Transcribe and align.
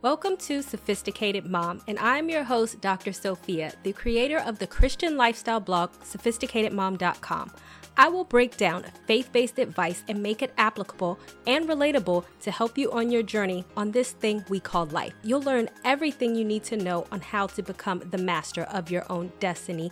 Welcome 0.00 0.36
to 0.36 0.62
Sophisticated 0.62 1.44
Mom, 1.44 1.82
and 1.88 1.98
I'm 1.98 2.28
your 2.28 2.44
host, 2.44 2.80
Dr. 2.80 3.12
Sophia, 3.12 3.72
the 3.82 3.92
creator 3.92 4.38
of 4.38 4.60
the 4.60 4.66
Christian 4.68 5.16
lifestyle 5.16 5.58
blog, 5.58 5.90
sophisticatedmom.com. 6.04 7.50
I 7.96 8.08
will 8.08 8.22
break 8.22 8.56
down 8.56 8.84
faith 9.08 9.32
based 9.32 9.58
advice 9.58 10.04
and 10.06 10.22
make 10.22 10.40
it 10.40 10.54
applicable 10.56 11.18
and 11.48 11.68
relatable 11.68 12.24
to 12.42 12.50
help 12.52 12.78
you 12.78 12.92
on 12.92 13.10
your 13.10 13.24
journey 13.24 13.64
on 13.76 13.90
this 13.90 14.12
thing 14.12 14.44
we 14.48 14.60
call 14.60 14.86
life. 14.86 15.14
You'll 15.24 15.42
learn 15.42 15.68
everything 15.84 16.36
you 16.36 16.44
need 16.44 16.62
to 16.64 16.76
know 16.76 17.04
on 17.10 17.20
how 17.20 17.48
to 17.48 17.62
become 17.64 17.98
the 18.08 18.18
master 18.18 18.62
of 18.62 18.92
your 18.92 19.04
own 19.10 19.32
destiny. 19.40 19.90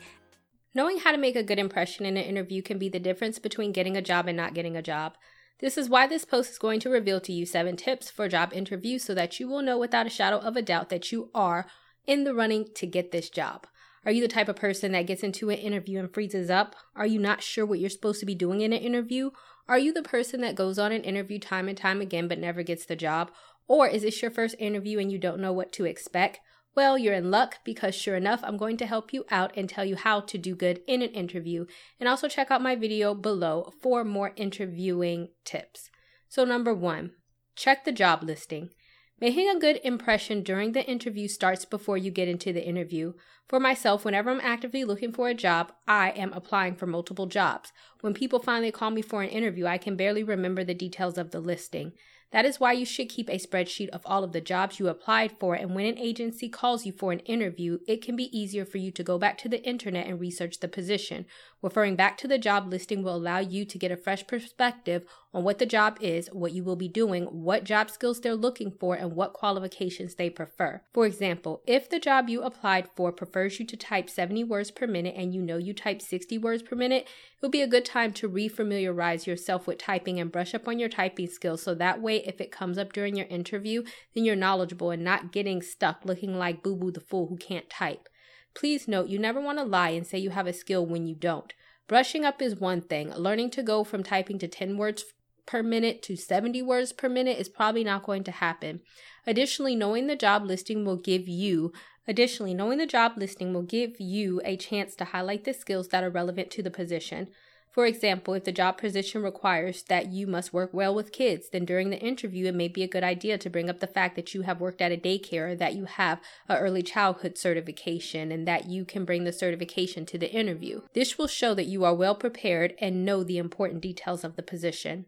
Knowing 0.73 0.99
how 0.99 1.11
to 1.11 1.19
make 1.19 1.35
a 1.35 1.43
good 1.43 1.59
impression 1.59 2.07
in 2.07 2.17
an 2.17 2.23
interview 2.23 2.63
can 2.63 2.79
be 2.79 2.89
the 2.89 3.01
difference 3.01 3.41
between 3.41 3.73
getting 3.73 3.97
a 3.97 4.03
job 4.03 4.29
and 4.29 4.37
not 4.37 4.55
getting 4.55 4.77
a 4.77 4.83
job. 4.83 5.17
This 5.59 5.79
is 5.79 5.89
why 5.89 6.07
this 6.07 6.27
post 6.27 6.51
is 6.51 6.59
going 6.59 6.81
to 6.81 6.91
reveal 6.91 7.21
to 7.21 7.33
you 7.33 7.47
seven 7.47 7.77
tips 7.77 8.11
for 8.11 8.29
job 8.29 8.53
interviews 8.53 9.05
so 9.05 9.15
that 9.15 9.41
you 9.41 9.49
will 9.49 9.63
know 9.63 9.79
without 9.79 10.07
a 10.07 10.11
shadow 10.11 10.37
of 10.37 10.55
a 10.57 10.63
doubt 10.63 10.91
that 10.91 11.11
you 11.11 11.31
are 11.35 11.67
in 12.07 12.25
the 12.25 12.35
running 12.35 12.67
to 12.75 12.87
get 12.87 13.11
this 13.11 13.31
job. 13.31 13.67
Are 14.05 14.13
you 14.13 14.21
the 14.21 14.29
type 14.29 14.49
of 14.49 14.57
person 14.57 14.93
that 14.93 15.07
gets 15.07 15.23
into 15.23 15.51
an 15.51 15.59
interview 15.59 15.99
and 15.99 16.13
freezes 16.13 16.51
up? 16.51 16.77
Are 16.95 17.07
you 17.07 17.19
not 17.19 17.43
sure 17.43 17.65
what 17.65 17.81
you're 17.81 17.91
supposed 17.91 18.21
to 18.21 18.27
be 18.27 18.35
doing 18.35 18.61
in 18.61 18.73
an 18.73 18.81
interview? 18.81 19.31
Are 19.67 19.79
you 19.79 19.93
the 19.93 20.03
person 20.03 20.43
that 20.43 20.55
goes 20.55 20.79
on 20.79 20.93
an 20.93 21.03
interview 21.03 21.41
time 21.41 21.69
and 21.69 21.77
time 21.77 22.01
again 22.01 22.29
but 22.29 22.39
never 22.39 22.63
gets 22.63 22.85
the 22.85 22.95
job? 22.95 23.31
Or 23.67 23.89
is 23.89 24.03
this 24.03 24.23
your 24.23 24.31
first 24.31 24.55
interview 24.59 24.99
and 24.99 25.11
you 25.11 25.19
don't 25.19 25.41
know 25.41 25.53
what 25.53 25.73
to 25.73 25.87
expect? 25.87 26.39
Well, 26.77 26.99
you're 26.99 27.15
in 27.15 27.31
luck 27.31 27.61
because 27.65 27.95
sure 27.95 28.17
enough, 28.17 28.41
I'm 28.45 28.59
going 28.59 28.77
to 28.77 28.87
help 28.87 29.11
you 29.15 29.25
out 29.31 29.51
and 29.57 29.67
tell 29.67 29.87
you 29.87 29.97
how 29.97 30.21
to 30.21 30.37
do 30.37 30.55
good 30.55 30.83
in 30.87 31.01
an 31.01 31.09
interview. 31.09 31.65
And 31.99 32.07
also 32.07 32.29
check 32.29 32.51
out 32.51 32.61
my 32.61 32.77
video 32.77 33.15
below 33.15 33.73
for 33.81 34.05
more 34.05 34.35
interviewing 34.37 35.31
tips. 35.47 35.89
So, 36.29 36.45
number 36.45 36.75
one, 36.75 37.13
check 37.55 37.87
the 37.87 37.93
job 37.93 38.23
listing. 38.23 38.71
Making 39.19 39.49
a 39.49 39.59
good 39.59 39.81
impression 39.83 40.43
during 40.43 40.73
the 40.73 40.85
interview 40.85 41.29
starts 41.29 41.65
before 41.65 41.97
you 41.97 42.11
get 42.11 42.29
into 42.29 42.53
the 42.53 42.63
interview. 42.63 43.15
For 43.49 43.59
myself, 43.59 44.05
whenever 44.05 44.31
I'm 44.31 44.41
actively 44.43 44.85
looking 44.85 45.13
for 45.13 45.31
a 45.31 45.35
job, 45.35 45.73
I 45.89 46.11
am 46.11 46.35
applying 46.35 46.75
for 46.75 46.87
multiple 46.87 47.25
jobs. 47.25 47.73
When 48.03 48.13
people 48.13 48.41
finally 48.41 48.71
call 48.71 48.91
me 48.91 49.01
for 49.01 49.23
an 49.23 49.31
interview, 49.31 49.65
I 49.65 49.79
can 49.79 49.97
barely 49.97 50.23
remember 50.23 50.63
the 50.63 50.75
details 50.75 51.17
of 51.17 51.31
the 51.31 51.41
listing. 51.41 51.93
That 52.37 52.45
is 52.45 52.61
why 52.61 52.73
you 52.73 52.85
should 52.85 53.09
keep 53.09 53.31
a 53.31 53.39
spreadsheet 53.39 53.89
of 53.89 54.03
all 54.05 54.23
of 54.23 54.33
the 54.33 54.43
jobs 54.43 54.79
you 54.79 54.89
applied 54.89 55.33
for, 55.41 55.55
and 55.55 55.75
when 55.75 55.87
an 55.87 55.97
agency 55.97 56.51
calls 56.51 56.85
you 56.85 56.93
for 56.93 57.11
an 57.11 57.21
interview, 57.21 57.79
it 57.89 58.03
can 58.03 58.15
be 58.15 58.39
easier 58.39 58.67
for 58.67 58.77
you 58.77 58.91
to 58.91 59.03
go 59.03 59.17
back 59.17 59.39
to 59.39 59.49
the 59.49 59.65
internet 59.65 60.07
and 60.07 60.21
research 60.21 60.61
the 60.61 60.69
position. 60.69 61.25
Referring 61.63 61.97
back 61.97 62.19
to 62.19 62.29
the 62.29 62.37
job 62.37 62.71
listing 62.71 63.03
will 63.03 63.17
allow 63.17 63.39
you 63.39 63.65
to 63.65 63.79
get 63.79 63.91
a 63.91 63.97
fresh 63.97 64.27
perspective 64.27 65.07
on 65.33 65.45
what 65.45 65.59
the 65.59 65.65
job 65.65 65.97
is, 66.03 66.29
what 66.31 66.53
you 66.53 66.63
will 66.63 66.77
be 66.77 66.89
doing, 66.89 67.25
what 67.25 67.65
job 67.65 67.91
skills 67.91 68.21
they're 68.21 68.35
looking 68.35 68.71
for, 68.71 68.95
and 68.95 69.17
what 69.17 69.33
qualifications 69.33 70.17
they 70.17 70.29
prefer. 70.29 70.83
For 70.93 71.07
example, 71.07 71.63
if 71.67 71.89
the 71.89 71.99
job 71.99 72.29
you 72.29 72.43
applied 72.43 72.91
for 72.95 73.13
prefers 73.13 73.59
you 73.59 73.65
to 73.65 73.77
type 73.79 74.11
70 74.11 74.45
words 74.45 74.71
per 74.71 74.87
minute 74.87 75.15
and 75.17 75.35
you 75.35 75.41
know 75.41 75.57
you 75.57 75.73
type 75.73 76.03
60 76.03 76.37
words 76.37 76.63
per 76.63 76.77
minute, 76.77 77.09
it 77.37 77.45
will 77.45 77.51
be 77.51 77.61
a 77.61 77.67
good 77.67 77.85
time 77.85 78.13
to 78.15 78.31
refamiliarize 78.31 79.27
yourself 79.27 79.67
with 79.67 79.77
typing 79.77 80.19
and 80.19 80.33
brush 80.33 80.55
up 80.55 80.67
on 80.67 80.79
your 80.79 80.89
typing 80.89 81.27
skills 81.27 81.63
so 81.63 81.75
that 81.75 82.01
way 82.01 82.25
if 82.25 82.41
it 82.41 82.51
comes 82.51 82.79
up 82.79 82.95
during 82.95 83.15
your 83.15 83.27
interview, 83.27 83.83
then 84.15 84.25
you're 84.25 84.35
knowledgeable 84.35 84.91
and 84.91 85.05
not 85.05 85.33
getting 85.33 85.61
stuck 85.61 86.01
looking 86.05 86.39
like 86.39 86.63
Boo 86.63 86.75
Boo 86.75 86.91
the 86.91 87.01
Fool 87.01 87.27
who 87.27 87.37
can't 87.37 87.69
type. 87.69 88.09
Please 88.55 88.89
note 88.89 89.09
you 89.09 89.19
never 89.19 89.39
want 89.39 89.59
to 89.59 89.65
lie 89.65 89.91
and 89.91 90.07
say 90.07 90.17
you 90.17 90.31
have 90.31 90.47
a 90.47 90.53
skill 90.55 90.87
when 90.87 91.07
you 91.07 91.15
don't. 91.15 91.53
Brushing 91.89 92.25
up 92.25 92.41
is 92.41 92.57
one 92.57 92.81
thing. 92.81 93.11
Learning 93.11 93.51
to 93.51 93.63
go 93.63 93.85
from 93.85 94.03
typing 94.03 94.39
to 94.39 94.49
10 94.49 94.79
words 94.79 95.05
per 95.47 95.63
minute 95.63 96.03
to 96.03 96.17
70 96.17 96.63
words 96.63 96.93
per 96.93 97.09
minute 97.09 97.39
is 97.39 97.49
probably 97.49 97.85
not 97.85 98.05
going 98.05 98.25
to 98.25 98.33
happen. 98.33 98.81
Additionally, 99.27 99.77
knowing 99.77 100.07
the 100.07 100.17
job 100.17 100.45
listing 100.45 100.85
will 100.85 100.97
give 100.97 101.29
you 101.29 101.73
Additionally, 102.09 102.55
knowing 102.55 102.79
the 102.79 102.87
job 102.87 103.15
listing 103.17 103.53
will 103.53 103.63
give 103.63 104.01
you 104.01 104.41
a 104.45 104.57
chance 104.57 104.95
to 104.95 105.07
highlight 105.07 105.45
the 105.45 105.53
skills 105.53 105.89
that 105.89 106.05
are 106.05 106.11
relevant 106.11 106.51
to 106.53 106.63
the 106.63 106.71
position. 106.71 107.29
For 107.73 107.85
example, 107.85 108.33
if 108.33 108.45
the 108.45 108.53
job 108.53 108.79
position 108.79 109.23
requires 109.23 109.83
that 109.83 110.11
you 110.11 110.27
must 110.27 110.53
work 110.53 110.73
well 110.73 110.95
with 110.95 111.13
kids, 111.13 111.51
then 111.51 111.67
during 111.67 111.91
the 111.91 111.99
interview, 111.99 112.47
it 112.47 112.55
may 112.55 112.69
be 112.69 112.83
a 112.83 112.89
good 112.89 113.05
idea 113.05 113.37
to 113.37 113.51
bring 113.51 113.69
up 113.69 113.81
the 113.81 113.87
fact 113.87 114.17
that 114.17 114.33
you 114.33 114.43
have 114.43 114.63
worked 114.63 114.81
at 114.81 114.93
a 114.93 114.97
daycare, 114.97 115.59
that 115.59 115.75
you 115.75 115.85
have 115.85 116.21
an 116.49 116.57
early 116.57 116.83
childhood 116.83 117.37
certification, 117.37 118.33
and 118.33 118.49
that 118.49 118.67
you 118.67 118.87
can 118.87 119.05
bring 119.05 119.25
the 119.25 119.33
certification 119.33 120.07
to 120.07 120.17
the 120.17 120.33
interview. 120.33 120.81
This 120.95 121.19
will 121.19 121.27
show 121.27 121.53
that 121.53 121.67
you 121.67 121.85
are 121.85 121.95
well 121.95 122.15
prepared 122.15 122.73
and 122.81 123.05
know 123.05 123.23
the 123.23 123.37
important 123.37 123.83
details 123.83 124.25
of 124.25 124.37
the 124.37 124.43
position. 124.43 125.05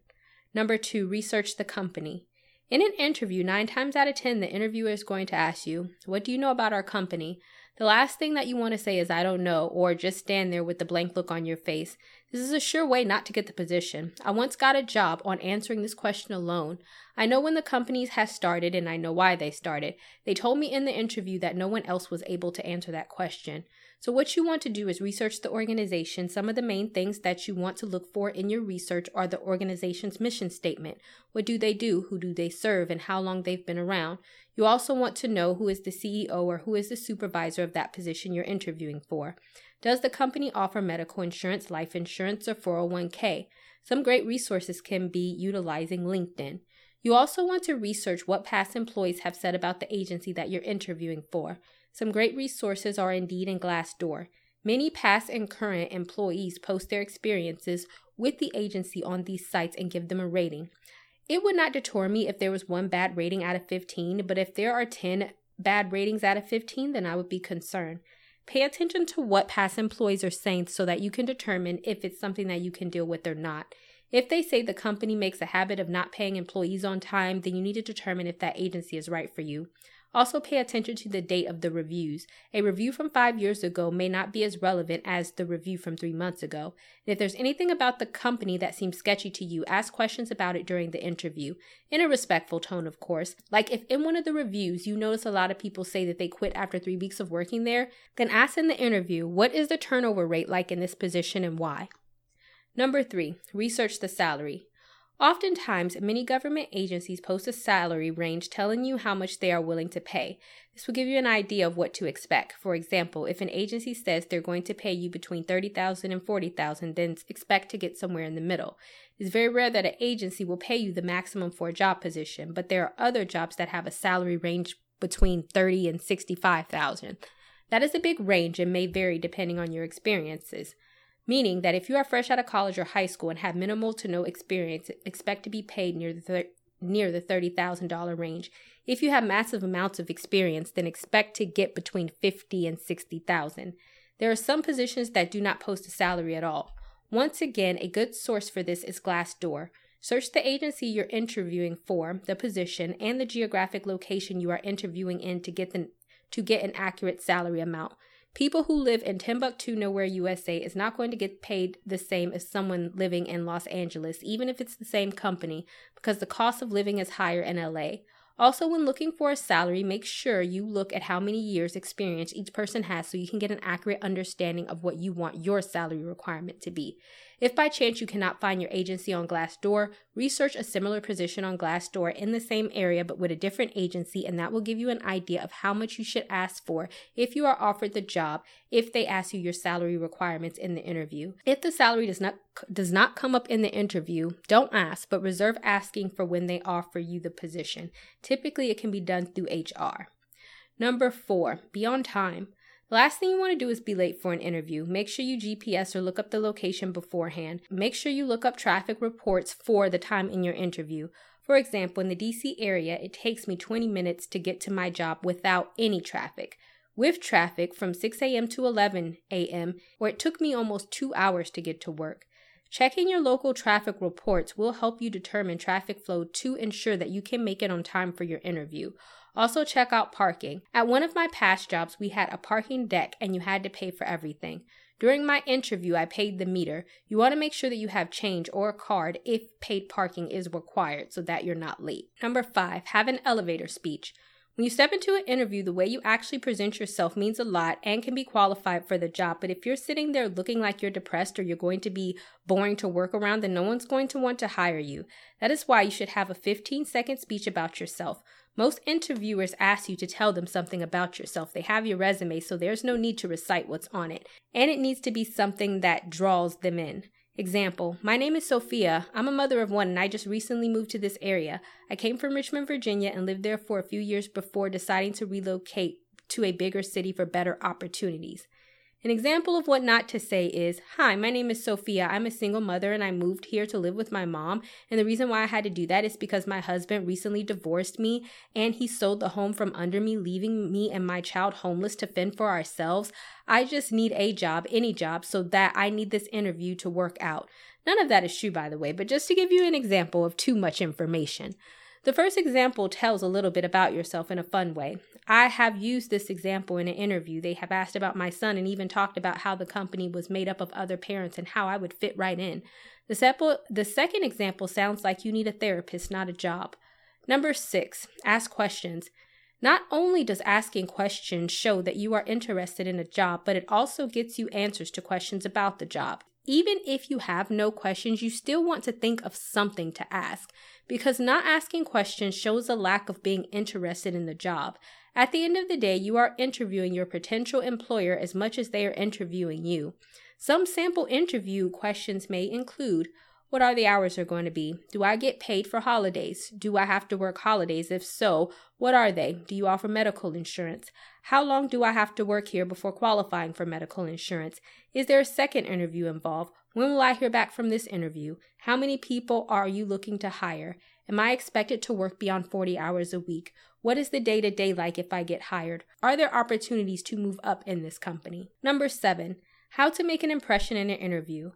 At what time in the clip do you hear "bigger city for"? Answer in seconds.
276.50-277.24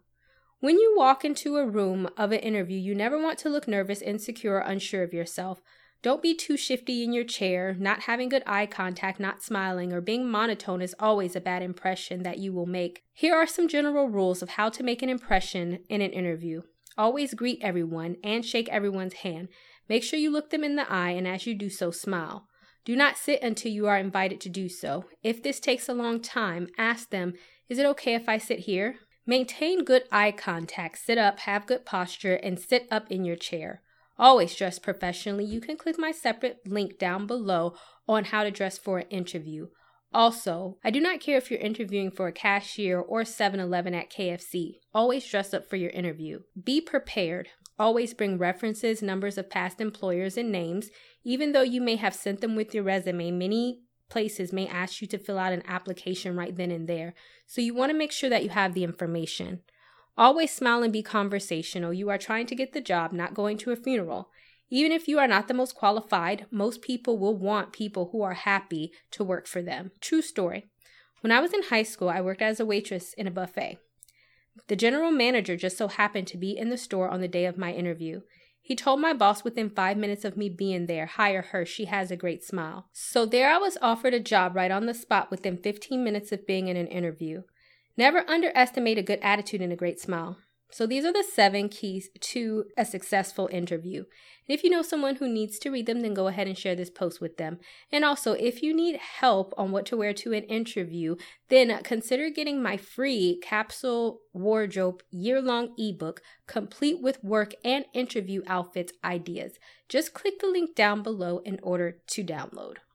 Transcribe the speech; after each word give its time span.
When 0.59 0.79
you 0.79 0.95
walk 0.97 1.23
into 1.23 1.57
a 1.57 1.67
room 1.67 2.09
of 2.17 2.31
an 2.31 2.39
interview, 2.39 2.79
you 2.79 2.95
never 2.95 3.21
want 3.21 3.37
to 3.39 3.49
look 3.49 3.67
nervous, 3.67 4.01
insecure, 4.01 4.55
or 4.55 4.59
unsure 4.59 5.03
of 5.03 5.13
yourself. 5.13 5.61
Don't 6.01 6.21
be 6.21 6.33
too 6.33 6.57
shifty 6.57 7.03
in 7.03 7.13
your 7.13 7.23
chair. 7.23 7.75
Not 7.77 8.03
having 8.03 8.29
good 8.29 8.43
eye 8.47 8.65
contact, 8.65 9.19
not 9.19 9.43
smiling, 9.43 9.93
or 9.93 10.01
being 10.01 10.29
monotone 10.29 10.81
is 10.81 10.95
always 10.99 11.35
a 11.35 11.41
bad 11.41 11.61
impression 11.61 12.23
that 12.23 12.39
you 12.39 12.53
will 12.53 12.65
make. 12.65 13.03
Here 13.13 13.35
are 13.35 13.47
some 13.47 13.67
general 13.67 14.09
rules 14.09 14.41
of 14.41 14.49
how 14.49 14.69
to 14.69 14.83
make 14.83 15.01
an 15.01 15.09
impression 15.09 15.79
in 15.89 16.01
an 16.01 16.11
interview. 16.11 16.63
Always 16.97 17.33
greet 17.33 17.59
everyone 17.61 18.17
and 18.23 18.45
shake 18.45 18.69
everyone's 18.69 19.13
hand. 19.15 19.49
Make 19.89 20.03
sure 20.03 20.19
you 20.19 20.31
look 20.31 20.49
them 20.49 20.63
in 20.63 20.75
the 20.75 20.91
eye, 20.91 21.11
and 21.11 21.27
as 21.27 21.45
you 21.45 21.55
do 21.55 21.69
so, 21.69 21.91
smile. 21.91 22.47
Do 22.85 22.95
not 22.95 23.17
sit 23.17 23.41
until 23.41 23.71
you 23.71 23.87
are 23.87 23.97
invited 23.97 24.41
to 24.41 24.49
do 24.49 24.69
so. 24.69 25.05
If 25.23 25.41
this 25.41 25.59
takes 25.59 25.87
a 25.87 25.93
long 25.93 26.19
time, 26.19 26.67
ask 26.77 27.09
them, 27.09 27.33
Is 27.69 27.79
it 27.79 27.85
okay 27.87 28.13
if 28.13 28.27
I 28.27 28.37
sit 28.37 28.59
here? 28.59 28.95
Maintain 29.25 29.85
good 29.85 30.03
eye 30.11 30.31
contact, 30.31 30.97
sit 30.99 31.17
up, 31.17 31.39
have 31.39 31.65
good 31.65 31.85
posture, 31.85 32.35
and 32.35 32.59
sit 32.59 32.87
up 32.91 33.09
in 33.09 33.23
your 33.23 33.37
chair. 33.37 33.81
Always 34.19 34.55
dress 34.55 34.79
professionally. 34.79 35.45
You 35.45 35.61
can 35.61 35.77
click 35.77 35.97
my 35.97 36.11
separate 36.11 36.67
link 36.67 36.99
down 36.99 37.25
below 37.25 37.73
on 38.07 38.25
how 38.25 38.43
to 38.43 38.51
dress 38.51 38.77
for 38.77 38.99
an 38.99 39.07
interview. 39.09 39.67
Also, 40.13 40.77
I 40.83 40.91
do 40.91 40.99
not 40.99 41.19
care 41.19 41.37
if 41.37 41.49
you're 41.49 41.59
interviewing 41.59 42.11
for 42.11 42.27
a 42.27 42.31
cashier 42.31 42.99
or 42.99 43.25
7 43.25 43.59
Eleven 43.59 43.95
at 43.95 44.11
KFC. 44.11 44.75
Always 44.93 45.25
dress 45.25 45.53
up 45.53 45.67
for 45.67 45.75
your 45.75 45.89
interview. 45.89 46.41
Be 46.61 46.79
prepared. 46.81 47.49
Always 47.79 48.13
bring 48.13 48.37
references, 48.37 49.01
numbers 49.01 49.37
of 49.37 49.49
past 49.49 49.81
employers, 49.81 50.37
and 50.37 50.51
names. 50.51 50.89
Even 51.23 51.51
though 51.51 51.63
you 51.63 51.81
may 51.81 51.95
have 51.95 52.13
sent 52.13 52.41
them 52.41 52.55
with 52.55 52.75
your 52.75 52.83
resume, 52.83 53.31
many 53.31 53.81
places 54.09 54.53
may 54.53 54.67
ask 54.67 55.01
you 55.01 55.07
to 55.07 55.17
fill 55.17 55.39
out 55.39 55.53
an 55.53 55.63
application 55.67 56.35
right 56.35 56.55
then 56.55 56.69
and 56.69 56.87
there. 56.87 57.15
So 57.47 57.61
you 57.61 57.73
want 57.73 57.91
to 57.91 57.97
make 57.97 58.11
sure 58.11 58.29
that 58.29 58.43
you 58.43 58.49
have 58.49 58.75
the 58.75 58.83
information. 58.83 59.61
Always 60.15 60.53
smile 60.53 60.83
and 60.83 60.93
be 60.93 61.01
conversational. 61.01 61.91
You 61.91 62.09
are 62.09 62.19
trying 62.19 62.45
to 62.47 62.55
get 62.55 62.73
the 62.73 62.81
job, 62.81 63.11
not 63.11 63.33
going 63.33 63.57
to 63.59 63.71
a 63.71 63.75
funeral. 63.75 64.29
Even 64.69 64.91
if 64.91 65.07
you 65.07 65.19
are 65.19 65.27
not 65.27 65.47
the 65.47 65.53
most 65.53 65.75
qualified, 65.75 66.45
most 66.49 66.81
people 66.81 67.17
will 67.17 67.37
want 67.37 67.73
people 67.73 68.09
who 68.11 68.21
are 68.21 68.33
happy 68.33 68.91
to 69.11 69.23
work 69.23 69.47
for 69.47 69.61
them. 69.61 69.91
True 70.01 70.21
story. 70.21 70.65
When 71.21 71.31
I 71.31 71.39
was 71.39 71.53
in 71.53 71.63
high 71.63 71.83
school, 71.83 72.09
I 72.09 72.21
worked 72.21 72.41
as 72.41 72.59
a 72.59 72.65
waitress 72.65 73.13
in 73.13 73.27
a 73.27 73.31
buffet. 73.31 73.77
The 74.67 74.75
general 74.75 75.11
manager 75.11 75.55
just 75.55 75.77
so 75.77 75.87
happened 75.87 76.27
to 76.27 76.37
be 76.37 76.57
in 76.57 76.69
the 76.69 76.77
store 76.77 77.09
on 77.09 77.21
the 77.21 77.27
day 77.27 77.45
of 77.45 77.57
my 77.57 77.71
interview. 77.71 78.21
He 78.61 78.75
told 78.75 79.01
my 79.01 79.13
boss 79.13 79.43
within 79.43 79.69
five 79.69 79.97
minutes 79.97 80.23
of 80.23 80.37
me 80.37 80.47
being 80.47 80.85
there, 80.85 81.05
hire 81.05 81.41
her, 81.51 81.65
she 81.65 81.85
has 81.85 82.11
a 82.11 82.15
great 82.15 82.43
smile. 82.43 82.87
So 82.93 83.25
there 83.25 83.49
I 83.49 83.57
was 83.57 83.77
offered 83.81 84.13
a 84.13 84.19
job 84.19 84.55
right 84.55 84.71
on 84.71 84.85
the 84.85 84.93
spot 84.93 85.29
within 85.29 85.57
15 85.57 86.01
minutes 86.01 86.31
of 86.31 86.47
being 86.47 86.69
in 86.69 86.77
an 86.77 86.87
interview. 86.87 87.43
Never 87.97 88.27
underestimate 88.29 88.97
a 88.97 89.03
good 89.03 89.19
attitude 89.21 89.61
and 89.61 89.73
a 89.73 89.77
great 89.77 89.99
smile. 89.99 90.37
So 90.73 90.87
these 90.87 91.05
are 91.05 91.13
the 91.13 91.23
seven 91.23 91.69
keys 91.69 92.09
to 92.19 92.65
a 92.75 92.83
successful 92.83 93.47
interview. 93.51 94.05
If 94.47 94.63
you 94.63 94.71
know 94.71 94.81
someone 94.81 95.17
who 95.17 95.29
needs 95.29 95.59
to 95.59 95.69
read 95.69 95.85
them, 95.85 96.01
then 96.01 96.15
go 96.15 96.25
ahead 96.25 96.47
and 96.47 96.57
share 96.57 96.75
this 96.75 96.89
post 96.89 97.21
with 97.21 97.37
them. 97.37 97.59
And 97.91 98.03
also, 98.03 98.33
if 98.33 98.63
you 98.63 98.75
need 98.75 98.97
help 98.97 99.53
on 99.55 99.71
what 99.71 99.85
to 99.85 99.97
wear 99.97 100.13
to 100.13 100.33
an 100.33 100.45
interview, 100.45 101.15
then 101.49 101.79
consider 101.83 102.31
getting 102.31 102.59
my 102.61 102.75
free 102.75 103.39
capsule 103.43 104.21
wardrobe 104.33 105.03
year 105.11 105.39
long 105.39 105.75
ebook, 105.77 106.21
complete 106.47 106.99
with 107.03 107.23
work 107.23 107.53
and 107.63 107.85
interview 107.93 108.41
outfits 108.47 108.93
ideas. 109.03 109.59
Just 109.87 110.15
click 110.15 110.39
the 110.39 110.47
link 110.47 110.75
down 110.75 111.03
below 111.03 111.37
in 111.45 111.59
order 111.61 111.99
to 112.07 112.23
download. 112.23 112.77